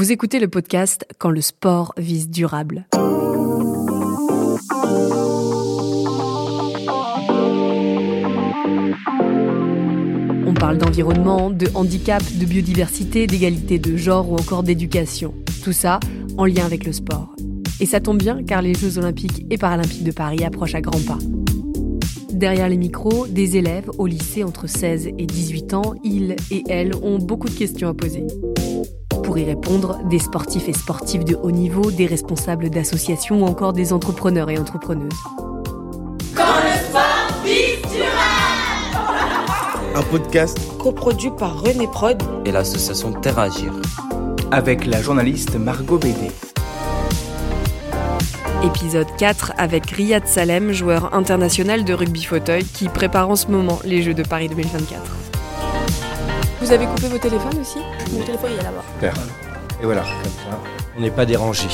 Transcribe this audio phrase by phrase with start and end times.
[0.00, 2.86] Vous écoutez le podcast Quand le sport vise durable.
[10.46, 15.34] On parle d'environnement, de handicap, de biodiversité, d'égalité de genre ou encore d'éducation.
[15.62, 16.00] Tout ça
[16.38, 17.36] en lien avec le sport.
[17.78, 21.02] Et ça tombe bien car les Jeux olympiques et paralympiques de Paris approchent à grands
[21.06, 21.18] pas.
[22.32, 26.96] Derrière les micros, des élèves au lycée entre 16 et 18 ans, ils et elles
[27.02, 28.24] ont beaucoup de questions à poser.
[29.30, 33.72] Pour y répondre, des sportifs et sportives de haut niveau, des responsables d'associations ou encore
[33.72, 35.08] des entrepreneurs et entrepreneuses.
[36.34, 37.30] Quand le sport
[37.92, 38.88] durable
[39.94, 43.72] Un podcast coproduit par René Prod et l'association Terre Agir.
[44.50, 46.32] Avec la journaliste Margot Bédé.
[48.64, 53.78] Épisode 4 avec Riyad Salem, joueur international de rugby fauteuil qui prépare en ce moment
[53.84, 55.29] les Jeux de Paris 2024.
[56.70, 57.78] Vous avez coupé vos téléphones aussi
[58.12, 58.84] Mon téléphone il est là-bas.
[58.94, 59.14] Super.
[59.82, 60.60] Et voilà, comme ça,
[60.96, 61.66] on n'est pas dérangé.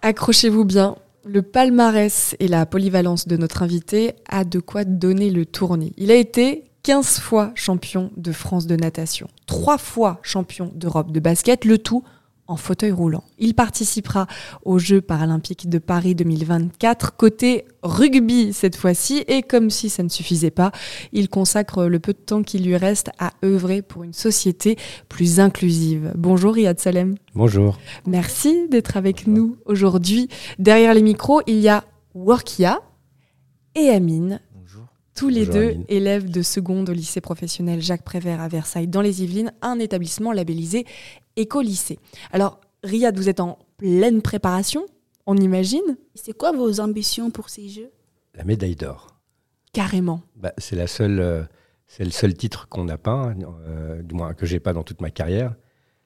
[0.00, 0.96] Accrochez-vous bien.
[1.26, 5.92] Le palmarès et la polyvalence de notre invité a de quoi donner le tournis.
[5.98, 11.20] Il a été 15 fois champion de France de natation, 3 fois champion d'Europe de
[11.20, 12.04] basket, le tout
[12.50, 13.22] en fauteuil roulant.
[13.38, 14.26] Il participera
[14.64, 20.08] aux Jeux paralympiques de Paris 2024 côté rugby cette fois-ci et comme si ça ne
[20.08, 20.72] suffisait pas,
[21.12, 24.76] il consacre le peu de temps qui lui reste à œuvrer pour une société
[25.08, 26.12] plus inclusive.
[26.16, 27.14] Bonjour Riyad Salem.
[27.36, 27.78] Bonjour.
[28.04, 30.28] Merci d'être avec nous aujourd'hui.
[30.58, 31.84] Derrière les micros, il y a
[32.14, 32.80] Workia
[33.76, 34.40] et Amine.
[35.20, 35.84] Tous les Bonjour, deux Amine.
[35.88, 40.32] élèves de seconde au lycée professionnel Jacques Prévert à Versailles dans les Yvelines, un établissement
[40.32, 40.86] labellisé
[41.36, 41.98] éco-lycée.
[42.32, 44.86] Alors, Riyad, vous êtes en pleine préparation,
[45.26, 45.98] on imagine?
[46.14, 47.90] C'est quoi vos ambitions pour ces jeux?
[48.34, 49.20] La médaille d'or.
[49.74, 50.22] Carrément.
[50.36, 51.42] Bah, c'est la seule, euh,
[51.86, 53.34] c'est le seul titre qu'on n'a pas, hein,
[53.68, 55.54] euh, du moins que j'ai pas dans toute ma carrière.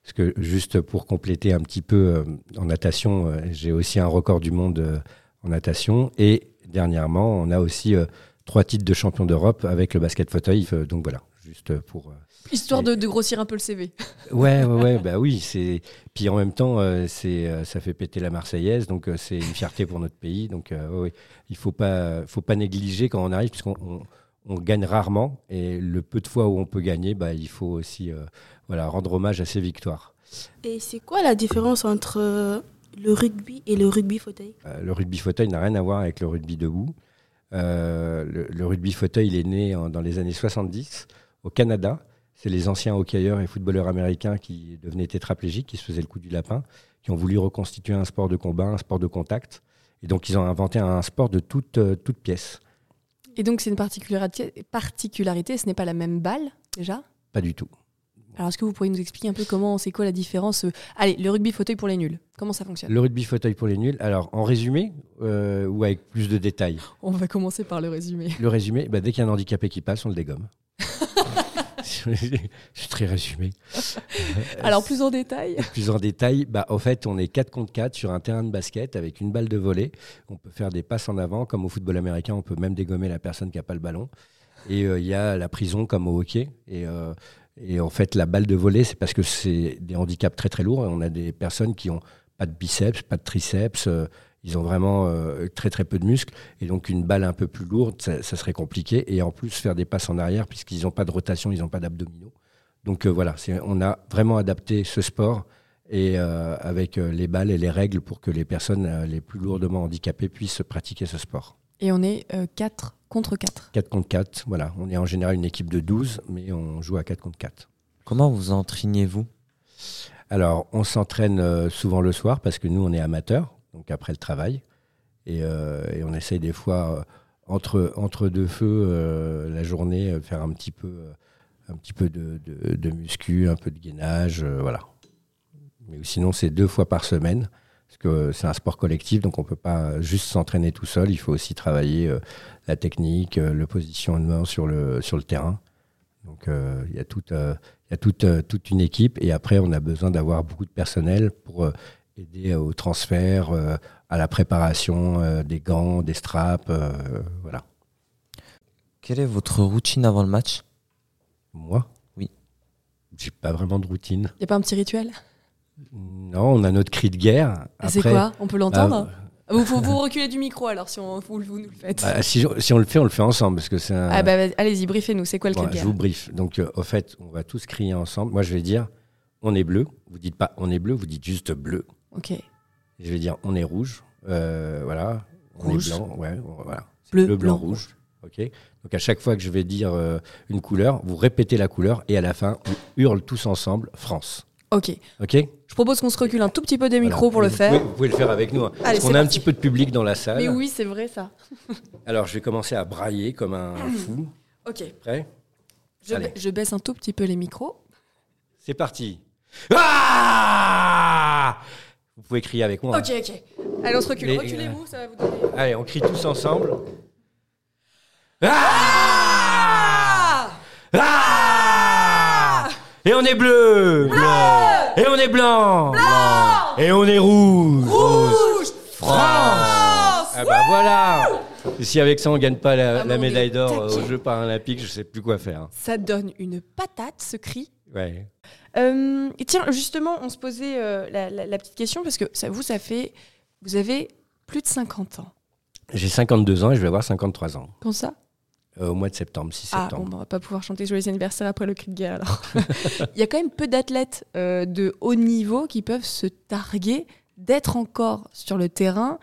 [0.03, 2.25] Parce que juste pour compléter un petit peu euh,
[2.57, 4.99] en natation, euh, j'ai aussi un record du monde euh,
[5.45, 6.11] en natation.
[6.19, 8.07] Et dernièrement, on a aussi euh,
[8.45, 10.67] trois titres de champion d'Europe avec le basket fauteuil.
[10.73, 12.09] Euh, Donc voilà, juste pour.
[12.11, 12.15] euh,
[12.53, 13.93] Histoire de, de grossir un peu le CV.
[14.31, 15.81] Ouais, ouais, ouais, bah oui, c'est.
[16.15, 19.37] Puis en même temps, euh, c'est, euh, ça fait péter la Marseillaise, donc euh, c'est
[19.37, 20.49] une fierté pour notre pays.
[20.49, 21.13] Donc, euh, ouais, ouais.
[21.51, 24.03] il faut pas, faut pas négliger quand on arrive, puisqu'on on,
[24.47, 27.67] on gagne rarement, et le peu de fois où on peut gagner, bah, il faut
[27.69, 28.25] aussi, euh,
[28.69, 30.15] voilà, rendre hommage à ces victoires.
[30.65, 32.61] Et c'est quoi la différence entre euh,
[33.03, 34.55] le rugby et le rugby fauteuil?
[34.67, 36.95] Euh, le rugby fauteuil n'a rien à voir avec le rugby debout.
[37.55, 41.07] Euh, le, le rugby fauteuil, il est né en- dans les années 70
[41.45, 42.05] au Canada.
[42.35, 46.19] C'est les anciens hockeyeurs et footballeurs américains qui devenaient tétraplégiques, qui se faisaient le coup
[46.19, 46.65] du lapin,
[47.03, 49.63] qui ont voulu reconstituer un sport de combat, un sport de contact.
[50.03, 52.61] Et donc, ils ont inventé un sport de toute, euh, toute pièce.
[53.37, 57.03] Et donc, c'est une particularité, particularité, ce n'est pas la même balle, déjà?
[57.33, 57.69] Pas du tout.
[58.37, 60.73] Alors, est-ce que vous pourriez nous expliquer un peu comment, c'est quoi la différence euh,
[60.97, 62.93] Allez, le rugby fauteuil pour les nuls, comment ça fonctionne?
[62.93, 63.97] Le rugby fauteuil pour les nuls.
[64.01, 66.79] Alors, en résumé, euh, ou avec plus de détails?
[67.03, 68.31] On va commencer par le résumé.
[68.41, 70.49] Le résumé, bah, dès qu'il y a un handicapé qui passe, on le dégomme.
[72.75, 73.51] C'est très résumé.
[74.63, 77.95] Alors, plus en détail Plus en détail, bah, au fait, on est 4 contre 4
[77.95, 79.93] sur un terrain de basket avec une balle de volée.
[80.29, 83.09] On peut faire des passes en avant, comme au football américain, on peut même dégommer
[83.09, 84.09] la personne qui n'a pas le ballon.
[84.69, 86.49] Et euh, il y a la prison comme au hockey.
[86.69, 87.15] Et, euh,
[87.61, 90.63] et en fait, la balle de volée, c'est parce que c'est des handicaps très très
[90.63, 90.81] lourds.
[90.81, 92.01] On a des personnes qui ont
[92.37, 93.87] pas de biceps, pas de triceps.
[93.87, 94.07] euh,
[94.43, 96.35] ils ont vraiment euh, très très peu de muscles.
[96.61, 99.15] Et donc, une balle un peu plus lourde, ça, serait compliqué.
[99.15, 101.69] Et en plus, faire des passes en arrière, puisqu'ils n'ont pas de rotation, ils n'ont
[101.69, 102.33] pas d'abdominaux.
[102.85, 105.47] Donc euh, voilà, on a vraiment adapté ce sport
[105.89, 110.31] et avec les balles et les règles pour que les personnes les plus lourdement handicapées
[110.31, 111.59] puissent pratiquer ce sport.
[111.81, 112.27] Et on est
[112.57, 113.71] 4 contre 4.
[113.73, 114.75] 4 contre 4, voilà.
[114.77, 117.71] On est en général une équipe de 12, mais on joue à 4 contre 4.
[118.05, 119.25] Comment vous entraînez-vous?
[120.31, 124.13] Alors, on s'entraîne euh, souvent le soir parce que nous, on est amateurs, donc après
[124.13, 124.63] le travail.
[125.27, 127.03] Et, euh, et on essaye des fois, euh,
[127.47, 131.13] entre, entre deux feux, euh, la journée, faire un petit peu,
[131.69, 134.81] un petit peu de, de, de muscu, un peu de gainage, euh, voilà.
[135.89, 137.49] Mais sinon, c'est deux fois par semaine,
[137.95, 141.11] parce que c'est un sport collectif, donc on ne peut pas juste s'entraîner tout seul.
[141.11, 142.19] Il faut aussi travailler euh,
[142.67, 145.61] la technique, euh, le positionnement sur le, sur le terrain.
[146.25, 147.55] Donc, euh, il y a toute, euh,
[147.87, 150.65] il y a toute, euh, toute une équipe et après, on a besoin d'avoir beaucoup
[150.65, 151.73] de personnel pour euh,
[152.17, 153.77] aider au transfert, euh,
[154.09, 156.71] à la préparation euh, des gants, des straps.
[156.71, 157.63] euh, voilà.
[159.03, 160.63] Quelle est votre routine avant le match?
[161.53, 161.87] Moi?
[162.17, 162.31] Oui.
[163.17, 164.33] J'ai pas vraiment de routine.
[164.37, 165.13] Il n'y a pas un petit rituel?
[165.93, 167.67] Non, on a notre cri de guerre.
[167.79, 169.09] Ah, C'est quoi On peut l'entendre
[169.49, 172.01] bah, Vous vous reculer du micro alors si on, vous, vous nous le faites.
[172.03, 174.09] bah, si, si on le fait, on le fait ensemble parce que c'est un.
[174.11, 176.33] ah bah allez-y, briefez-nous, c'est quoi le Bon, cri de je guerre vous brief.
[176.33, 178.33] Donc, euh, au fait, on va tous crier ensemble.
[178.33, 178.89] Moi, je vais dire
[179.43, 179.87] on est bleu.
[180.11, 181.87] Vous dites pas on est bleu, vous dites juste bleu.
[182.17, 182.33] Ok.
[183.01, 184.03] Je vais dire on est rouge.
[184.29, 185.25] Euh, voilà.
[185.57, 185.89] On Rouge.
[185.91, 186.15] est blanc.
[186.17, 186.85] Ouais, voilà.
[187.13, 187.97] Bleu, bleu, blanc, blanc, rouge.
[188.25, 188.39] Ok.
[188.39, 190.19] Donc à chaque fois que je vais dire euh,
[190.49, 194.47] une couleur, vous répétez la couleur et à la fin, on hurle tous ensemble France.
[194.75, 194.91] Ok.
[195.21, 195.37] Ok
[195.69, 197.11] Je propose qu'on se recule un tout petit peu des Voilà.
[197.15, 197.71] micros pour le Vous faire.
[197.73, 198.65] pouvez- vous pouvez le faire avec nous.
[198.65, 198.73] hein.
[198.85, 200.39] Allez, Parce qu'on a un petit peu de public dans la salle.
[200.39, 201.31] Mais oui, c'est vrai ça.
[202.07, 203.75] Alors je vais commencer à brailler comme un
[204.07, 204.27] fou.
[204.69, 204.83] Ok.
[205.01, 205.27] Prêt?
[206.07, 207.77] Je, ba- je baisse un tout petit peu les micros.
[208.59, 209.21] C'est parti.
[209.75, 211.59] Ah
[212.17, 212.97] Vous pouvez crier avec moi.
[212.97, 213.01] hein.
[213.01, 213.43] Ok, ok.
[213.85, 214.39] Allez, on se recule.
[214.39, 215.53] Reculez-vous, ça va vous donner.
[215.57, 216.71] Allez, on crie tous ensemble.
[218.43, 218.49] Ah
[220.93, 221.34] Ah
[223.07, 224.09] Et on est bleu,
[224.97, 225.93] Et on est blanc,
[226.79, 227.85] Et on est rouge,
[228.95, 231.29] France Ah bah voilà
[231.79, 234.81] Et si avec ça on gagne pas la, Ah, la médaille d'or aux Jeux paralympiques,
[234.81, 235.69] je sais plus quoi faire.
[235.71, 237.71] Ça donne une patate, ce cri.
[237.95, 238.27] Ouais.
[238.79, 242.25] Euh, et tiens, justement, on se posait euh, la, la- la petite question parce que
[242.33, 243.13] ça, vous, ça fait.
[243.63, 244.09] Vous avez
[244.47, 245.29] plus de 50 ans.
[245.93, 247.69] J'ai 52 ans et je vais avoir 53 ans.
[247.81, 248.15] Quand ça?
[248.81, 250.03] Euh, au mois de septembre, 6 Ah, septembre.
[250.05, 252.43] bon, bah, on va pas pouvoir chanter Joyeux anniversaire après le cri de guerre alors.
[253.15, 257.07] Il y a quand même peu d'athlètes euh, de haut niveau qui peuvent se targuer
[257.37, 259.19] d'être encore sur le terrain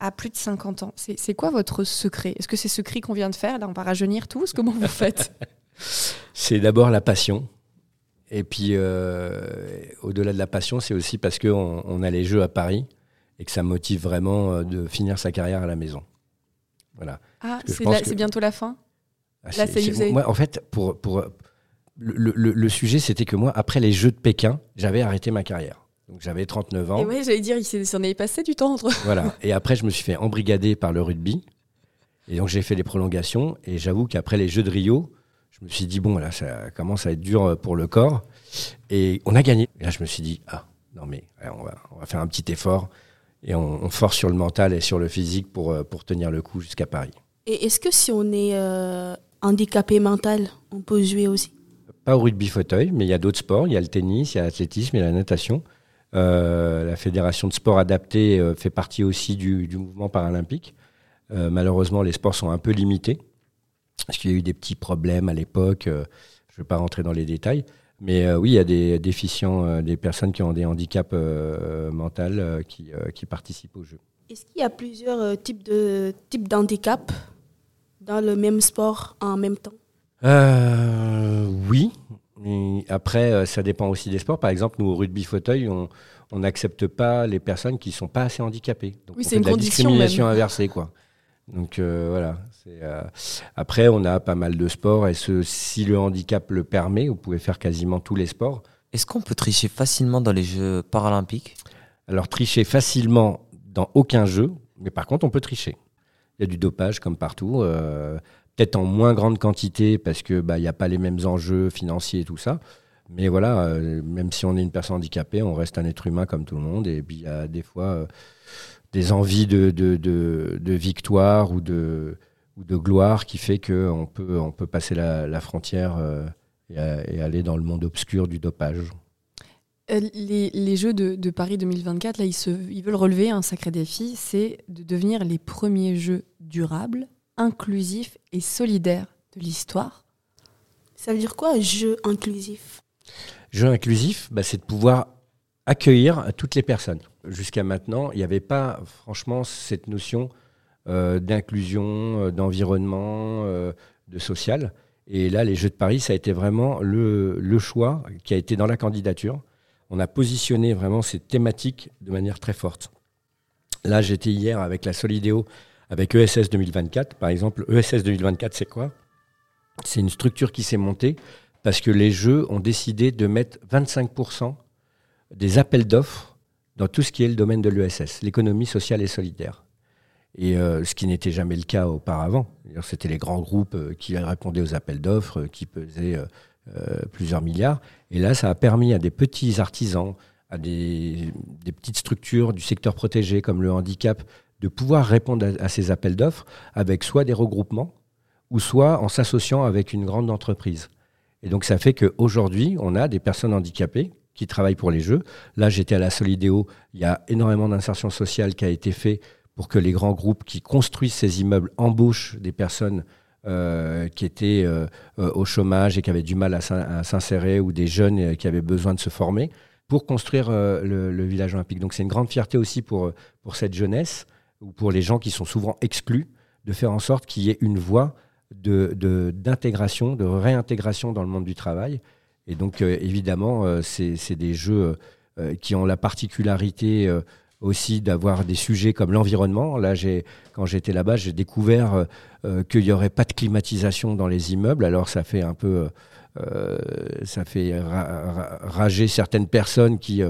[0.00, 0.92] à plus de 50 ans.
[0.96, 2.34] C'est c'est quoi votre secret?
[2.38, 3.58] Est-ce que c'est ce cri qu'on vient de faire?
[3.58, 4.52] Là, on va rajeunir tous?
[4.54, 5.32] Comment vous faites?
[6.34, 7.48] C'est d'abord la passion.
[8.30, 9.42] Et puis, euh,
[10.02, 12.86] au-delà de la passion, c'est aussi parce qu'on on a les Jeux à Paris
[13.38, 16.02] et que ça motive vraiment de finir sa carrière à la maison.
[16.96, 17.20] Voilà.
[17.40, 18.76] Ah, que- c'est bientôt la fin?
[19.44, 21.24] Ah, Là, c'est- avez- Moi, en fait, pour, pour,
[21.96, 25.42] le, le- le sujet, c'était que moi, après les Jeux de Pékin, j'avais arrêté ma
[25.42, 25.80] carrière.
[26.08, 26.98] Donc, j'avais 39 ans.
[26.98, 28.90] Et ouais, j'allais dire, il s'en est passé du temps entre.
[29.04, 29.34] Voilà.
[29.42, 31.44] Et après, je me suis fait embrigader par le rugby.
[32.28, 33.56] Et donc, j'ai fait les prolongations.
[33.64, 35.10] Et j'avoue qu'après les Jeux de Rio,
[35.50, 38.22] je me suis dit, bon, là, ça commence à être dur pour le corps.
[38.90, 39.68] Et on a gagné.
[39.80, 42.26] Et là, je me suis dit, ah, non, mais on, va, on va faire un
[42.26, 42.88] petit effort.
[43.42, 46.30] Et on, on force sur le mental et sur le physique pour, euh, pour tenir
[46.30, 47.10] le coup jusqu'à Paris.
[47.46, 49.14] Et est-ce que si on est euh,
[49.44, 51.52] handicapé mental, on peut jouer aussi
[52.04, 53.66] Pas au rugby fauteuil, mais il y a d'autres sports.
[53.68, 55.62] Il y a le tennis, il y a l'athlétisme, il y a la natation.
[56.14, 60.74] Euh, la fédération de sport adapté euh, fait partie aussi du, du mouvement paralympique.
[61.32, 63.18] Euh, malheureusement, les sports sont un peu limités
[64.06, 65.84] parce qu'il y a eu des petits problèmes à l'époque.
[65.86, 67.64] je ne vais pas rentrer dans les détails.
[68.00, 71.14] Mais oui, il y a des déficients, des personnes qui ont des handicaps
[71.92, 74.00] mentaux qui, qui participent aux Jeux.
[74.28, 76.48] Est-ce qu'il y a plusieurs types de types
[78.04, 79.72] dans le même sport en même temps?
[80.24, 81.90] Euh, oui.
[82.40, 84.38] Mais après, euh, ça dépend aussi des sports.
[84.38, 85.88] Par exemple, nous, au rugby fauteuil, on
[86.32, 88.96] on n'accepte pas les personnes qui sont pas assez handicapées.
[89.06, 90.32] Donc, Oui, c'est une de la condition discrimination même.
[90.32, 90.90] inversée, quoi.
[91.46, 92.38] Donc euh, voilà.
[92.66, 93.02] euh,
[93.54, 97.14] Après, on a pas mal de sports et ce, si le handicap le permet, vous
[97.14, 98.62] pouvez faire quasiment tous les sports.
[98.92, 101.54] Est-ce qu'on peut tricher facilement dans les Jeux paralympiques?
[102.08, 104.50] Alors tricher facilement dans aucun jeu,
[104.80, 105.76] mais par contre, on peut tricher.
[106.38, 108.18] Il y a du dopage comme partout, euh,
[108.56, 112.20] peut-être en moins grande quantité parce que bah, n'y a pas les mêmes enjeux financiers
[112.20, 112.60] et tout ça.
[113.10, 116.26] Mais voilà, euh, même si on est une personne handicapée, on reste un être humain
[116.26, 116.86] comme tout le monde.
[116.86, 118.06] Et puis il y a des fois euh,
[118.92, 122.16] des envies de, victoire ou de,
[122.58, 125.98] gloire qui fait qu'on peut, on peut passer la, frontière
[126.70, 128.90] et aller dans le monde obscur du dopage.
[129.90, 133.42] Euh, les, les Jeux de, de Paris 2024, là, ils, se, ils veulent relever un
[133.42, 140.04] sacré défi, c'est de devenir les premiers Jeux durables, inclusifs et solidaires de l'histoire.
[140.96, 142.82] Ça veut dire quoi, jeu inclusif?
[143.50, 145.08] Jeu inclusif, bah, c'est de pouvoir
[145.66, 147.00] accueillir toutes les personnes.
[147.24, 150.30] Jusqu'à maintenant, il n'y avait pas franchement cette notion
[150.88, 153.72] euh, d'inclusion, euh, d'environnement, euh,
[154.08, 154.72] de social.
[155.06, 158.36] Et là, les Jeux de Paris, ça a été vraiment le, le choix qui a
[158.36, 159.42] été dans la candidature.
[159.90, 162.90] On a positionné vraiment ces thématiques de manière très forte.
[163.84, 165.44] Là, j'étais hier avec la Solidéo,
[165.90, 167.16] avec ESS 2024.
[167.16, 168.92] Par exemple, ESS 2024, c'est quoi?
[169.84, 171.16] C'est une structure qui s'est montée
[171.62, 174.54] parce que les jeux ont décidé de mettre 25%
[175.34, 176.36] des appels d'offres
[176.76, 179.64] dans tout ce qui est le domaine de l'ESS, l'économie sociale et solidaire.
[180.36, 182.46] Et euh, ce qui n'était jamais le cas auparavant.
[182.82, 186.18] C'était les grands groupes euh, qui répondaient aux appels d'offres, euh, qui pesaient
[187.12, 187.80] plusieurs milliards.
[188.10, 190.14] Et là, ça a permis à des petits artisans,
[190.48, 191.32] à des,
[191.64, 194.22] petites structures du secteur protégé comme le handicap,
[194.60, 197.94] de pouvoir répondre à, ces appels d'offres avec soit des regroupements,
[198.50, 200.90] ou soit en s'associant avec une grande entreprise.
[201.42, 205.22] Et donc ça fait qu'aujourd'hui, on a des personnes handicapées qui travaillent pour les Jeux.
[205.56, 209.20] Là, j'étais à la Solidéo, il y a énormément d'insertion sociale qui a été fait
[209.54, 213.04] pour que les grands groupes qui construisent ces immeubles embauchent des personnes
[213.46, 214.86] euh, qui étaient euh,
[215.18, 218.36] euh, au chômage et qui avaient du mal à s'in- à s'insérer ou des jeunes
[218.36, 219.50] qui avaient besoin de se former
[219.86, 221.78] pour construire le, village olympique.
[221.78, 224.24] Donc c'est une grande fierté aussi pour, pour cette jeunesse
[224.62, 226.26] ou pour les gens qui sont souvent exclus
[226.64, 228.14] de faire en sorte qu'il y ait une voie
[228.54, 232.00] de- de- d'intégration, de, réintégration dans le monde du travail.
[232.46, 234.96] Et donc évidemment, c'est des jeux
[235.60, 237.10] qui ont la particularité
[237.64, 239.78] aussi d'avoir des sujets comme l'environnement.
[239.78, 239.94] Là,
[240.52, 242.04] quand j'étais là-bas, j'ai découvert euh,
[242.44, 244.84] euh, qu'il n'y aurait pas de climatisation dans les immeubles.
[244.84, 245.88] Alors, ça fait un peu,
[246.38, 246.78] euh,
[247.22, 250.22] ça fait ra- ra- rager certaines personnes qui,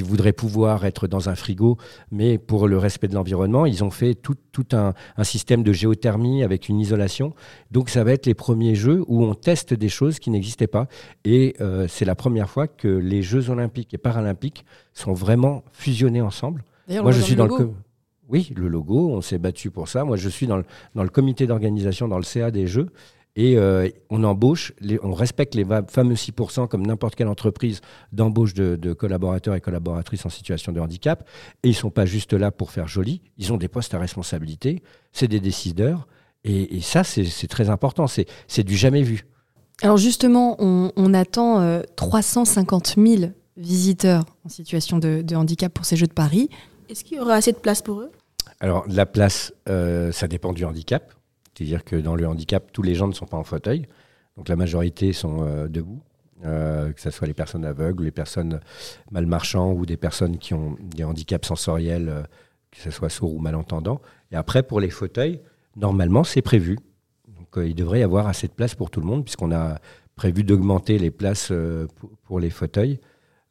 [0.00, 1.78] voudraient pouvoir être dans un frigo,
[2.10, 4.36] mais pour le respect de l'environnement, ils ont fait tout,
[4.72, 4.92] un,
[5.24, 7.32] système de géothermie avec une isolation.
[7.70, 10.88] Donc, ça va être les premiers jeux où on teste des choses qui n'existaient pas.
[11.24, 11.56] Et
[11.88, 16.62] c'est la première fois que les Jeux olympiques et paralympiques sont vraiment fusionnés ensemble.
[17.02, 17.74] Moi, je suis dans le, com-
[18.28, 20.04] oui, le logo, on s'est battu pour ça.
[20.04, 22.88] Moi, je suis dans le, dans le comité d'organisation, dans le CA des Jeux.
[23.34, 27.80] Et euh, on embauche, les- on respecte les fameux 6% comme n'importe quelle entreprise
[28.12, 31.26] d'embauche de, de collaborateurs et collaboratrices en situation de handicap.
[31.62, 34.82] Et ils sont pas juste là pour faire joli, ils ont des postes à responsabilité,
[35.12, 36.06] c'est des décideurs.
[36.44, 39.24] Et, et ça, c'est très important, c'est c'est du jamais vu.
[39.80, 45.84] Alors justement, on, on attend euh, 350 000 visiteurs en situation de, de handicap pour
[45.86, 46.50] ces Jeux de Paris.
[46.92, 48.12] Est-ce qu'il y aura assez de place pour eux?
[48.60, 51.14] Alors, la place, euh, ça dépend du handicap.
[51.54, 53.86] C'est-à-dire que dans le handicap, tous les gens ne sont pas en fauteuil.
[54.36, 56.02] Donc, la majorité sont euh, debout,
[56.44, 58.60] euh, que ce soit les personnes aveugles, les personnes
[59.10, 62.24] malmarchantes ou des personnes qui ont des handicaps sensoriels,
[62.70, 64.02] que ce soit sourds ou malentendants.
[64.30, 65.40] Et après, pour les fauteuils,
[65.76, 66.78] normalement, c'est prévu.
[67.26, 69.78] Donc, il devrait y avoir assez de place pour tout le monde, puisqu'on a
[70.14, 71.54] prévu d'augmenter les places
[72.24, 73.00] pour les fauteuils.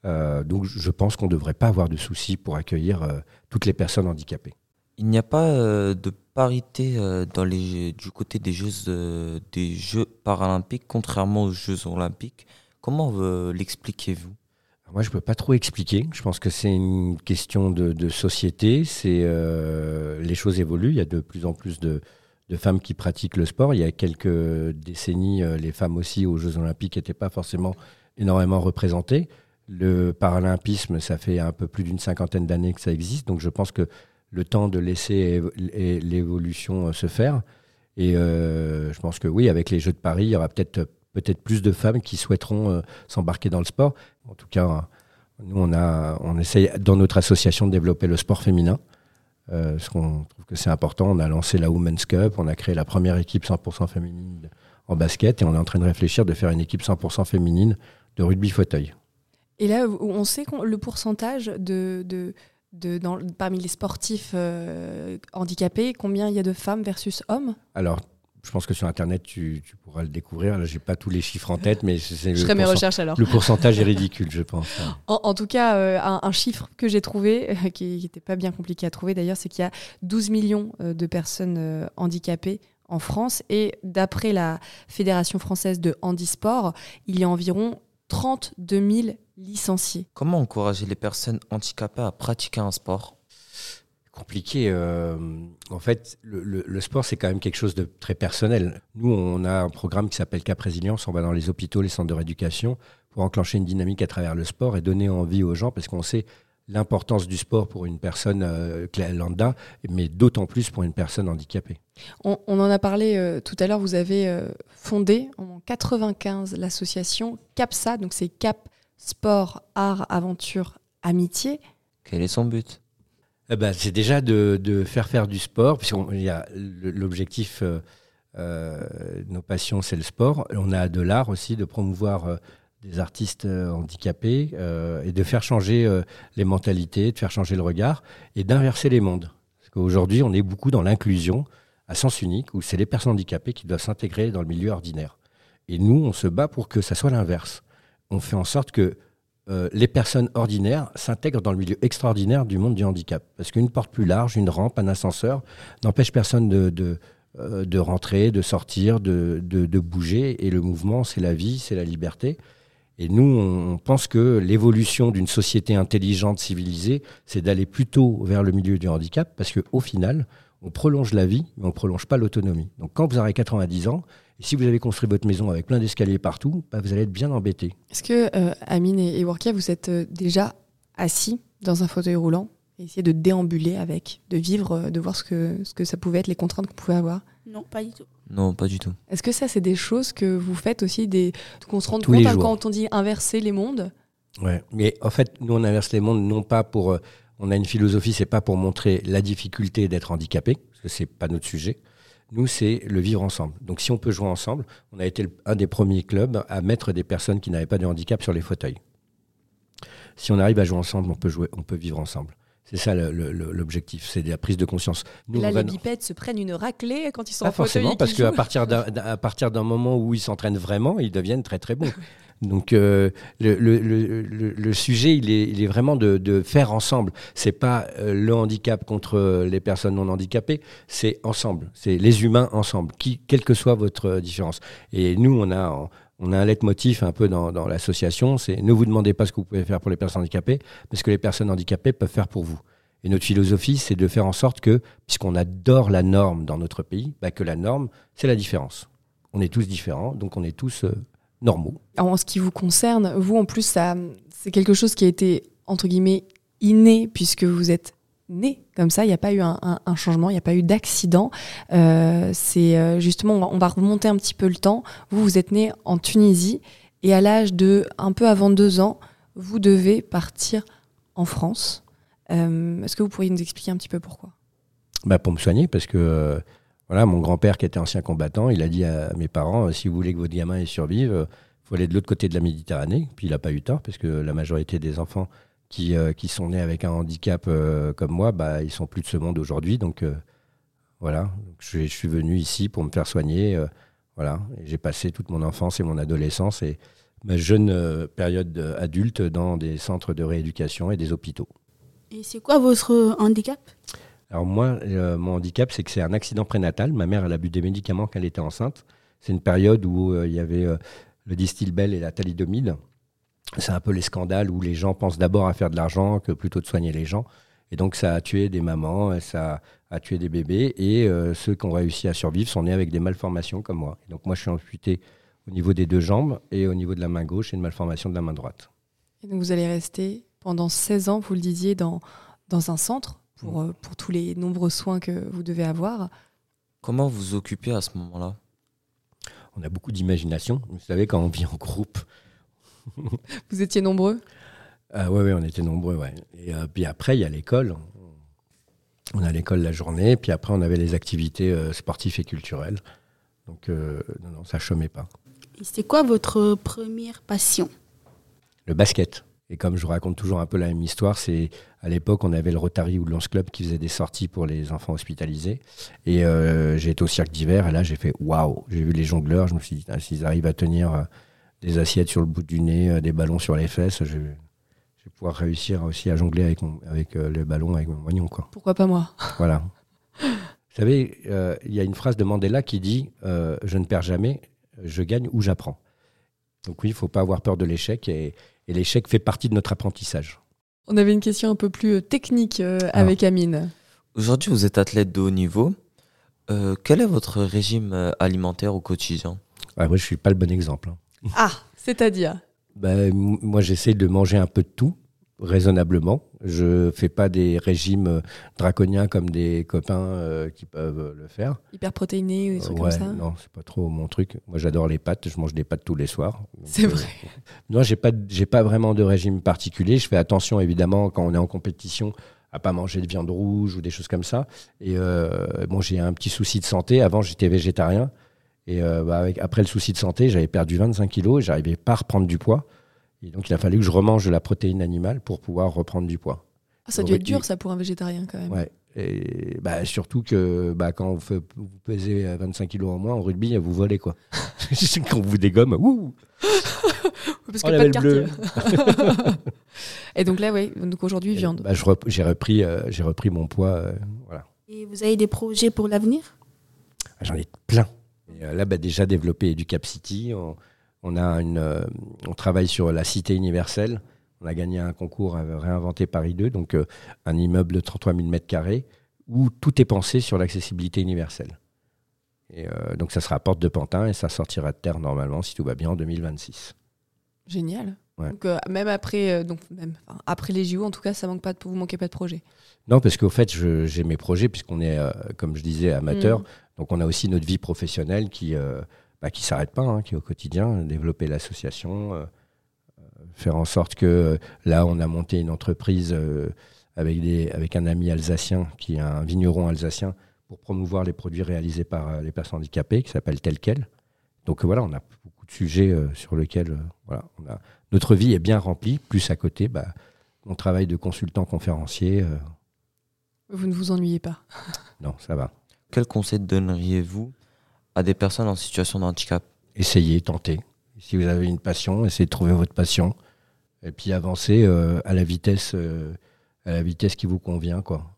[0.06, 3.66] Euh, donc, je pense qu'on ne devrait pas avoir de soucis pour accueillir euh, toutes
[3.66, 4.54] les personnes handicapées.
[4.98, 6.98] Il n'y a pas euh, de parité
[7.34, 12.48] dans les, du côté des Jeux, des jeux paralympiques, contrairement aux Jeux olympiques.
[12.80, 13.12] Comment
[13.52, 14.34] l'expliquez-vous?
[14.94, 16.08] Moi, je ne peux pas trop expliquer.
[16.14, 18.86] Je pense que c'est une question de, de société.
[18.86, 19.28] C'est
[20.22, 20.92] les choses évoluent.
[20.92, 22.00] Il y a de plus en plus de,
[22.50, 23.74] de femmes qui pratiquent le sport.
[23.74, 27.76] Il y a quelques décennies, les femmes aussi aux Jeux Olympiques n'étaient pas forcément
[28.18, 29.28] énormément représentées.
[29.68, 33.28] Le paralympisme, ça fait un peu plus d'une cinquantaine d'années que ça existe.
[33.28, 33.88] Donc, je pense que
[34.32, 37.42] le temps de laisser l'évolution euh, se faire.
[37.98, 41.44] Et euh, je pense que oui, avec les Jeux de Paris, il y aura peut-être
[41.44, 43.94] plus de femmes qui souhaiteront euh, s'embarquer dans le sport.
[44.28, 44.88] En tout cas,
[45.44, 48.80] nous, on, essaye dans notre association de développer le sport féminin.
[49.48, 51.08] Parce qu'on trouve que c'est important.
[51.10, 54.50] On a lancé la Women's Cup, on a créé la première équipe 100% féminine
[54.88, 57.78] en basket et on est en train de réfléchir de faire une équipe 100% féminine
[58.16, 58.94] de rugby fauteuil.
[59.62, 62.34] Et là, on sait qu'on- le pourcentage de, de,
[62.74, 67.56] de- dans- parmi les sportifs euh, handicapés, combien il y a de femmes versus hommes?
[67.76, 68.00] Alors,
[68.44, 70.58] je pense que sur Internet, tu, tu pourras le découvrir.
[70.58, 72.66] Là, j'ai pas tous les chiffres en tête, mais c'est c'est Je le, ferai mes
[72.66, 73.20] recherches alors.
[73.20, 74.68] le pourcentage est ridicule, je pense.
[75.06, 78.36] En, en tout cas, euh, un, un chiffre que j'ai trouvé, euh, qui n'était pas
[78.36, 81.86] bien compliqué à trouver d'ailleurs, c'est qu'il y a 12 millions euh, de personnes euh,
[81.98, 83.44] handicapées en France.
[83.50, 86.74] Et d'après la Fédération française de handisport,
[87.06, 89.08] il y a environ 32 000
[89.42, 90.08] licenciés.
[90.14, 93.18] Comment encourager les personnes handicapées à pratiquer un sport?
[94.12, 94.70] Compliqué.
[94.70, 95.16] euh,
[95.70, 98.82] en fait, le, le- le sport, c'est quand même quelque chose de très personnel.
[98.96, 101.08] Nous, on a un programme qui s'appelle Cap Résilience.
[101.08, 102.78] On va dans les hôpitaux, les centres de rééducation
[103.10, 106.02] pour enclencher une dynamique à travers le sport et donner envie aux gens parce qu'on
[106.02, 106.26] sait
[106.68, 109.56] l'importance du sport pour une personne euh, lambda,
[109.90, 111.78] mais d'autant plus pour une personne handicapée.
[112.24, 116.56] On, on en a parlé euh, tout à l'heure, vous avez euh, fondé en 95
[116.58, 118.70] l'association CAPSA, donc c'est Cap
[119.04, 121.60] Sport, Art, Aventure, Amitié.
[122.04, 122.82] Quel est son but?
[123.50, 127.64] Eh ben, c'est déjà de, de faire faire du sport, puisqu'il y a le- l'objectif,
[127.64, 127.80] euh,
[128.38, 128.80] euh,
[129.28, 130.48] nos passions, c'est le sport.
[130.52, 132.36] On a de l'art aussi, de promouvoir euh,
[132.84, 136.04] des artistes handicapés euh, et de faire changer euh,
[136.36, 138.04] les mentalités, de faire changer le regard
[138.36, 139.32] et d'inverser les mondes.
[139.60, 141.46] Parce qu'aujourd'hui, on est beaucoup dans l'inclusion
[141.88, 145.18] à sens unique, où c'est les personnes handicapées qui doivent s'intégrer dans le milieu ordinaire.
[145.68, 147.64] Et nous, on se bat pour que ça soit l'inverse.
[148.12, 148.98] On fait en sorte que
[149.50, 153.24] euh, les personnes ordinaires s'intègrent dans le milieu extraordinaire du monde du handicap.
[153.38, 155.42] Parce qu'une porte plus large, une rampe, un ascenseur
[155.84, 157.00] n'empêche personne de, de,
[157.40, 160.46] euh, rentrer, de sortir, de, de, de bouger.
[160.46, 162.38] Et le mouvement, c'est la vie, c'est la liberté.
[163.00, 168.52] Et nous, on pense que l'évolution d'une société intelligente, civilisée, c'est d'aller plutôt vers le
[168.52, 170.28] milieu du handicap, parce qu'au final,
[170.62, 172.70] on prolonge la vie, mais on ne prolonge pas l'autonomie.
[172.78, 174.04] Donc quand vous aurez 90 ans,
[174.42, 177.12] et si vous avez construit votre maison avec plein d'escaliers partout, bah, vous allez être
[177.12, 177.76] bien embêté.
[177.92, 180.56] Est-ce que euh, Amine et, et Warkia, vous êtes euh, déjà
[180.96, 185.16] assis dans un fauteuil roulant et essayer de déambuler avec, de vivre, euh, de voir
[185.16, 187.22] ce que, ce que ça pouvait être, les contraintes que vous pouvez avoir?
[187.46, 188.06] Non, pas du tout.
[188.32, 188.94] Non, pas du tout.
[189.10, 191.34] Est-ce que ça, c'est des choses que vous faites aussi, des...
[191.70, 193.92] qu'on se rende Tous compte hein, quand on dit inverser les mondes?
[194.42, 194.64] Ouais.
[194.72, 196.94] Mais en fait, nous, on inverse les mondes, non pas pour.
[196.94, 197.00] euh,
[197.38, 201.08] on a une philosophie, c'est pas pour montrer la difficulté d'être handicapé, parce que c'est
[201.08, 201.80] pas notre sujet.
[202.32, 203.54] Nous, c'est le vivre ensemble.
[203.62, 206.94] Donc, si on peut jouer ensemble, on a été un des premiers clubs à mettre
[206.94, 208.78] des personnes qui n'avaient pas de handicap sur les fauteuils.
[210.16, 212.36] Si on arrive à jouer ensemble, on peut jouer, on peut vivre ensemble.
[212.72, 215.04] C'est ça l'objectif, c'est de la prise de conscience.
[215.28, 218.14] Nous, Là, les bipèdes se prennent une raclée quand ils sont pas en forcément, parce
[218.14, 221.76] qu'à partir d'un à partir d'un moment où ils s'entraînent vraiment, ils deviennent très très
[221.76, 221.92] bons.
[222.42, 226.42] Donc euh, le, le- le- le- le sujet, il est, il est vraiment de, de
[226.42, 227.12] faire ensemble.
[227.36, 231.70] C'est pas euh, le handicap contre les personnes non handicapées, c'est ensemble.
[231.76, 234.60] C'est les humains ensemble, qui, quelle que soit votre euh, différence.
[234.92, 235.88] Et nous, on a
[236.22, 239.38] on a un leitmotiv un peu dans, l'association, c'est ne vous demandez pas ce que
[239.38, 240.60] vous pouvez faire pour les personnes handicapées,
[240.92, 242.60] mais ce que les personnes handicapées peuvent faire pour vous.
[243.04, 246.84] Et notre philosophie, c'est de faire en sorte que, puisqu'on adore la norme dans notre
[246.84, 248.88] pays, bah, que la norme, c'est la différence.
[249.34, 250.94] On est tous différents, donc on est tous euh,
[251.42, 251.82] normaux.
[251.98, 255.88] En ce qui vous concerne, vous, en plus, c'est quelque chose qui a été, entre
[255.88, 256.26] guillemets,
[256.60, 257.96] inné, puisque vous êtes
[258.32, 260.64] né comme ça, il n'y a pas eu un, changement, il n'y a pas eu
[260.64, 261.30] d'accident.
[261.72, 264.84] Euh, c'est euh, justement, on va, on va remonter un petit peu le temps.
[265.10, 266.62] Vous, vous êtes né en Tunisie,
[267.04, 269.00] et à l'âge de un peu avant deux ans,
[269.36, 270.64] vous devez partir
[271.16, 271.84] en France.
[272.32, 274.32] Euh, Est-ce que vous pourriez nous expliquer un petit peu pourquoi?
[275.06, 276.42] Bah, pour me soigner, parce que
[276.88, 279.96] voilà, mon grand-père, qui était ancien combattant, il a dit à mes parents si vous
[279.96, 283.08] voulez que votre gamin survive, il faut aller de l'autre côté de la Méditerranée.
[283.16, 285.28] Puis il n'a pas eu tort, parce que la majorité des enfants
[285.72, 289.02] qui, euh, qui sont nés avec un handicap euh, comme moi, bah, ils sont plus
[289.02, 289.78] de ce monde aujourd'hui.
[289.80, 290.14] Donc euh,
[291.00, 293.60] voilà, Donc, je, je suis venu ici pour me faire soigner.
[294.16, 296.78] voilà, j'ai passé toute mon enfance et mon adolescence et
[297.24, 301.48] ma jeune période adulte dans des centres de rééducation et des hôpitaux.
[302.12, 303.60] Et c'est quoi votre handicap?
[304.32, 306.94] Alors moi, euh, mon handicap, c'est que c'est un accident prénatal.
[306.94, 308.86] Ma mère, elle a bu des médicaments quand elle était enceinte.
[309.20, 310.78] C'est une période où euh, il y avait euh,
[311.26, 312.76] le Distilbel et la thalidomide.
[313.58, 316.32] C'est un peu les scandales où les gens pensent d'abord à faire de l'argent que
[316.32, 317.26] plutôt de soigner les gens.
[317.72, 320.74] Et donc ça a tué des mamans, et ça a tué des bébés.
[320.78, 323.98] Et euh, ceux qui ont réussi à survivre sont nés avec des malformations comme moi.
[324.06, 325.00] Et donc moi, je suis amputé
[325.48, 328.10] au niveau des deux jambes et au niveau de la main gauche et une malformation
[328.10, 328.70] de la main droite.
[329.24, 332.02] Et donc vous allez rester pendant 16 ans, vous le disiez, dans,
[332.50, 336.10] dans un centre pour, euh, pour tous les nombreux soins que vous devez avoir.
[336.82, 338.36] Comment vous vous occupez à ce moment-là?
[339.56, 340.62] On a beaucoup d'imagination.
[340.70, 342.00] Vous savez, quand on vit en groupe,
[343.50, 344.20] Vous étiez nombreux
[344.94, 346.14] Ah ouais, ouais, on était nombreux, ouais.
[346.38, 347.76] Et euh, puis après, il y a l'école.
[349.14, 352.80] On a l'école la journée, puis après, on avait les activités euh, sportives et culturelles.
[353.48, 355.08] Donc, euh, non, non, ça chômait pas.
[355.60, 357.70] Et c'est quoi votre première passion?
[358.66, 359.26] Le basket.
[359.52, 361.50] Et comme je vous raconte toujours un peu la même histoire, c'est
[361.82, 364.46] à l'époque, on avait le Rotary ou le Lance Club qui faisait des sorties pour
[364.46, 365.60] les enfants hospitalisés.
[366.06, 369.04] Et euh, j'ai été au cirque d'hiver, et là, j'ai fait waouh J'ai vu les
[369.04, 371.04] jongleurs, je me suis dit, Ah, s'ils arrivent à tenir euh,
[371.62, 374.18] des assiettes sur le bout du nez, euh, des ballons sur les fesses, je, je
[374.18, 378.28] vais pouvoir réussir aussi à jongler avec, mon, avec euh, le ballon, avec mon moignon,
[378.28, 378.48] quoi.
[378.52, 379.12] Pourquoi pas moi?
[379.38, 379.64] Voilà.
[380.22, 383.84] Vous savez, euh, il y a une phrase de Mandela qui dit euh, Je ne
[383.86, 384.40] perds jamais,
[384.82, 385.80] je gagne ou j'apprends.
[386.66, 388.36] Donc oui, il ne faut pas avoir peur de l'échec et,
[388.68, 390.40] et l'échec fait partie de notre apprentissage.
[390.88, 393.70] On avait une question un peu plus technique euh, avec Amine.
[394.16, 395.74] Aujourd'hui, vous êtes athlète de haut niveau.
[396.50, 399.40] Euh, quel est votre régime alimentaire au quotidien?
[399.78, 400.90] Ouais, moi, je ne suis pas le bon exemple.
[400.90, 400.98] hein.
[401.36, 402.40] Ah, c'est-à-dire
[402.76, 404.96] Ben, moi, j'essaie de manger un peu de tout,
[405.40, 406.24] raisonnablement.
[406.44, 408.22] Je ne fais pas des régimes euh,
[408.58, 411.58] draconiens comme des copains euh, qui peuvent euh, le faire.
[411.74, 413.14] hyper protéiné ou des trucs ouais, comme ça?
[413.14, 414.38] non, c'est pas trop mon truc.
[414.48, 415.28] Moi, j'adore les pâtes.
[415.30, 416.44] Je mange des pâtes tous les soirs.
[416.64, 417.08] C'est euh, vrai.
[417.70, 419.98] Non, j'ai pas, j'ai pas vraiment de régime particulier.
[419.98, 422.14] Je fais attention, évidemment, quand on est en compétition,
[422.52, 424.48] à pas manger de viande rouge ou des choses comme ça.
[424.80, 427.02] Et euh, bon, j'ai un petit souci de santé.
[427.02, 428.12] Avant, j'étais végétarien.
[428.72, 431.76] Et euh, bah, avec, après le souci de santé, j'avais perdu 25 kilos et j'arrivais
[431.76, 432.66] pas à reprendre du poids.
[433.24, 436.08] Et donc, il a fallu que je remange de la protéine animale pour pouvoir reprendre
[436.08, 436.46] du poids.
[436.86, 438.52] Ah, ça a dû être dur ça pour un végétarien quand même.
[438.52, 438.72] Ouais.
[438.96, 443.14] Et bah, surtout que bah, quand vous, fait- vous pesez euh, 25 kilos en moins
[443.14, 444.16] en rugby, vous volez quoi.
[445.10, 446.14] quand on vous dégomme, ouh
[447.52, 448.26] Parce Oh, que la pas de quartier.
[450.16, 451.62] Et donc là, oui, donc aujourd'hui, viande.
[451.62, 451.72] bah,
[452.08, 453.70] j'ai repris, euh, j'ai repris mon poids.
[453.70, 453.92] euh,
[454.26, 454.46] voilà.
[454.68, 456.22] Et vous avez des projets pour l'avenir?
[457.20, 457.88] Ah, J'en ai plein.
[458.42, 460.34] Euh, là, bah, déjà développé Educap City.
[460.34, 460.54] Euh,
[461.04, 464.02] on travaille sur la cité universelle.
[464.42, 466.86] On a gagné un concours à réinventer Paris 2, donc euh,
[467.26, 468.86] un immeuble de 33 000 mètres carrés
[469.28, 471.60] où tout est pensé sur l'accessibilité universelle.
[472.54, 475.42] Et euh, donc ça sera à Porte de Pantin et ça sortira de terre normalement,
[475.42, 476.76] si tout va bien, en 2026.
[477.48, 477.96] Génial.
[478.22, 478.30] Ouais.
[478.30, 481.28] Donc, euh, même après, euh, donc même enfin, après les JO, en tout cas, ça
[481.28, 482.42] manque pas de, vous manquez pas de projet.
[482.88, 486.40] Non, parce qu'au fait, j'ai mes projets, puisqu'on est, euh, comme je disais, amateur.
[486.40, 486.44] Mm.
[486.80, 488.82] Donc, on a aussi notre vie professionnelle qui euh,
[489.22, 490.82] bah, qui s'arrête pas, hein, qui est au quotidien.
[490.82, 492.24] Développer l'association, euh,
[493.00, 493.04] euh,
[493.34, 496.50] faire en sorte que euh, là, on a monté une entreprise euh,
[496.96, 500.16] avec, des, avec un ami alsacien, qui est un vigneron alsacien,
[500.48, 503.88] pour promouvoir les produits réalisés par euh, les personnes handicapées, qui s'appelle Tel Quel.
[504.46, 507.60] Donc, euh, voilà, on a beaucoup de sujets euh, sur lesquels euh, voilà, on a,
[507.92, 509.00] notre vie est bien remplie.
[509.00, 509.94] Plus à côté, bah,
[510.46, 512.22] mon travail de consultant conférencier.
[512.22, 512.38] euh,
[513.50, 514.40] Vous ne vous ennuyez pas.
[515.02, 515.52] non, ça va.
[515.92, 517.32] Quel conseil donneriez-vous
[517.96, 519.44] à des personnes en situation de handicap?
[519.76, 520.60] Essayez, tentez.
[521.00, 523.16] Si vous avez une passion, essayez de trouver votre passion.
[523.84, 526.14] Et puis avancez euh, à la vitesse, euh,
[526.66, 528.18] à la vitesse qui vous convient, quoi.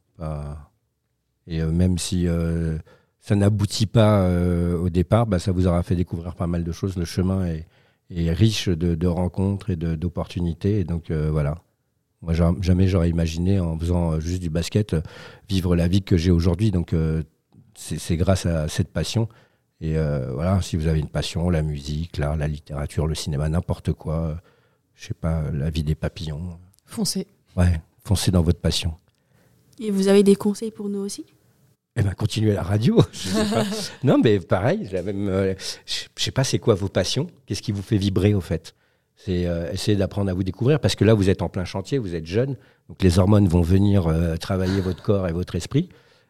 [1.47, 2.77] Et euh, même si euh,
[3.19, 6.71] ça n'aboutit pas euh, au départ, bah, ça vous aura fait découvrir pas mal de
[6.71, 6.95] choses.
[6.97, 7.65] Le chemin est,
[8.09, 10.79] est riche de, de rencontres et de- d'opportunités.
[10.79, 11.55] Et donc euh, voilà.
[12.21, 15.01] Moi, jamais j'aurais imaginé, en faisant euh, juste du basket, euh,
[15.49, 16.71] vivre la vie que j'ai aujourd'hui.
[16.71, 17.21] Donc euh,
[17.75, 19.27] c'est c'est grâce à cette passion.
[19.81, 23.49] Et euh, voilà, si vous avez une passion, la musique, l'art, la littérature, le cinéma,
[23.49, 24.39] n'importe quoi,
[24.95, 27.27] je sais pas, la vie des papillons, Foncez.
[27.57, 28.93] ouais, foncez dans votre passion.
[29.81, 31.25] Et vous avez des conseils pour nous aussi?
[31.95, 32.99] Eh ben, continuez la radio.
[34.03, 35.53] non, mais pareil, euh,
[35.85, 38.73] je je sais pas, c'est quoi vos passions Qu'est-ce qui vous fait vibrer au fait?
[39.15, 41.97] C'est euh, essayer d'apprendre à vous découvrir parce que là, vous êtes en plein chantier,
[41.97, 42.57] vous êtes jeune,
[42.89, 45.89] donc les hormones vont venir euh, travailler votre corps et votre esprit.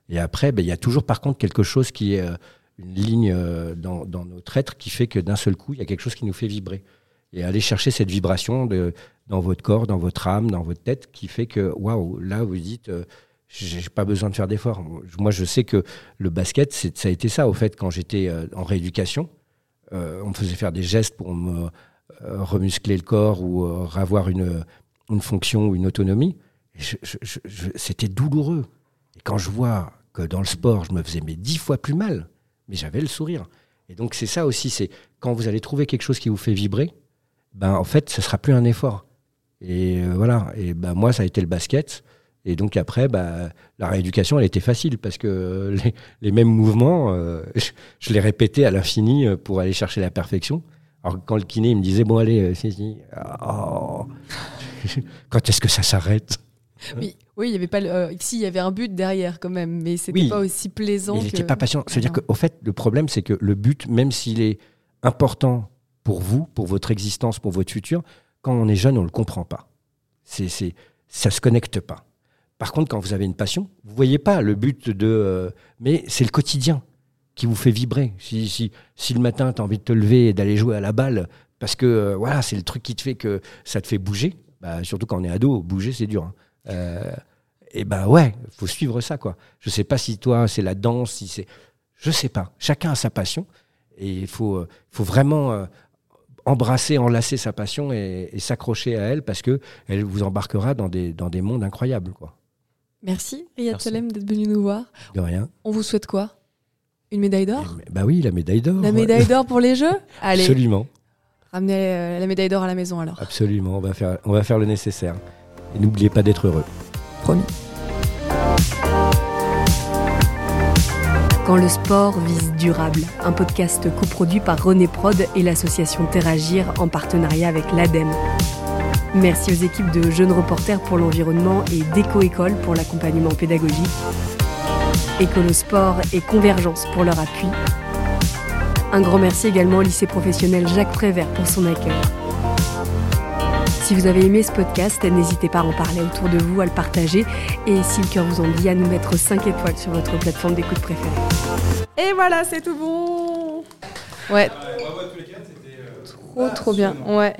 [0.10, 2.36] Et après, ben, il y a toujours par contre quelque chose qui est euh,
[2.78, 3.36] une ligne
[3.76, 6.16] dans, dans notre être qui fait que d'un seul coup, il y a quelque chose
[6.16, 6.84] qui nous fait vibrer.
[7.32, 8.94] Et aller chercher cette vibration de,
[9.28, 12.58] dans votre corps, dans votre âme, dans votre tête, qui fait que, waouh, là, vous
[12.58, 12.92] dites,
[13.54, 14.84] j'ai pas besoin de faire d'efforts.
[15.20, 15.84] Moi, je sais que
[16.18, 19.30] le basket, ça a été ça, au fait, quand j'étais euh, en rééducation.
[19.92, 21.70] Euh, on me faisait faire des gestes pour me
[22.24, 24.66] euh, remuscler le corps ou avoir une,
[25.10, 26.36] une fonction ou une autonomie.
[27.76, 28.66] C'était douloureux.
[29.16, 31.94] Et quand je vois que dans le sport, je me faisais mais dix fois plus
[31.94, 32.30] mal,
[32.68, 33.46] mais j'avais le sourire.
[33.88, 34.90] Et donc, c'est ça aussi, c'est
[35.20, 36.92] quand vous allez trouver quelque chose qui vous fait vibrer,
[37.54, 39.06] ben, en fait, ce sera plus un effort.
[39.62, 40.52] Et voilà.
[40.56, 42.04] Et ben, moi, ça a été le basket.
[42.46, 47.14] Et donc après, bah, la rééducation, elle était facile parce que les, les mêmes mouvements,
[47.14, 50.62] euh, je, je les répétais à l'infini euh, pour aller chercher la perfection.
[51.04, 52.94] Alors quand le kiné il me disait bon allez, euh,
[53.46, 54.06] oh,
[55.30, 56.38] quand est-ce que ça s'arrête?
[56.98, 57.80] Oui, oui, il y avait pas.
[57.80, 60.28] le- euh, il y avait un but derrière quand même, mais c'était Oui.
[60.30, 61.16] pas aussi plaisant.
[61.16, 61.84] Il que- n'était pas patient.
[61.88, 64.60] C'est-à-dire qu'au fait, le problème, c'est que le but, même s'il est
[65.02, 65.70] important
[66.04, 68.04] pour vous, pour votre existence, pour votre futur,
[68.42, 69.70] quand on est jeune, on ne le comprend pas.
[70.26, 70.74] C'est, c'est,
[71.08, 72.06] ça ne se connecte pas.
[72.64, 75.06] Par contre, quand vous avez une passion, vous voyez pas le but de...
[75.06, 75.50] euh,
[75.82, 76.82] mais c'est le quotidien
[77.36, 78.14] qui vous fait vibrer.
[78.20, 80.80] Si, si, si le matin, tu as envie de te lever et d'aller jouer à
[80.80, 81.28] la balle,
[81.60, 84.38] parce que euh, voilà, c'est le truc qui te fait que ça te fait bouger,
[84.62, 86.24] bah, surtout quand on est ado, bouger, c'est dur.
[86.24, 86.34] hein.
[86.70, 87.12] Euh,
[87.74, 89.36] et ben ouais, faut suivre ça quoi.
[89.60, 91.48] Je sais pas si toi c'est la danse, si c'est,
[91.96, 92.54] je sais pas.
[92.60, 93.46] Chacun a sa passion
[93.98, 95.68] et il faut, euh, faut vraiment
[96.46, 100.88] embrasser, enlacer sa passion et, et s'accrocher à elle parce que elle vous embarquera dans
[100.88, 102.38] des, dans des mondes incroyables quoi.
[103.04, 103.82] Merci, Riyad.
[103.82, 104.84] Salem, d'être venu nous voir.
[105.14, 105.50] De rien.
[105.64, 106.30] On vous souhaite quoi?
[107.12, 107.78] Une médaille d'or?
[107.92, 108.82] Bah oui, la médaille d'or.
[108.82, 109.92] La médaille d'or pour les Jeux?
[110.22, 110.88] Allez, Absolument,
[111.52, 113.22] ramenez euh, la médaille d'or à la maison alors.
[113.22, 113.78] absolument.
[113.78, 115.16] On va faire, on va faire le nécessaire.
[115.76, 116.64] Et n'oubliez pas d'être heureux.
[117.24, 117.44] Promis.
[121.46, 126.88] Quand le sport vise durable, un podcast coproduit par René Prod et l'association Terragir en
[126.88, 128.12] partenariat avec l'ADEME.
[129.16, 133.78] Merci aux équipes de Jeunes Reporters pour l'environnement et d'Éco-École pour l'accompagnement pédagogique.
[135.20, 137.48] Écolosport et Convergence pour leur appui.
[138.92, 141.94] Un grand merci également au lycée professionnel Jacques Prévert pour son accueil.
[143.84, 146.66] Si vous avez aimé ce podcast, n'hésitez pas à en parler autour de vous, à
[146.66, 147.24] le partager
[147.68, 150.56] et si le cœur vous en dit, à nous mettre 5 étoiles sur votre plateforme
[150.56, 151.10] d'écoute préférée.
[151.98, 153.64] Et voilà, c'est tout bon
[154.34, 154.50] Ouais.
[156.34, 156.96] Trop, trop bien.
[157.06, 157.36] Ouais.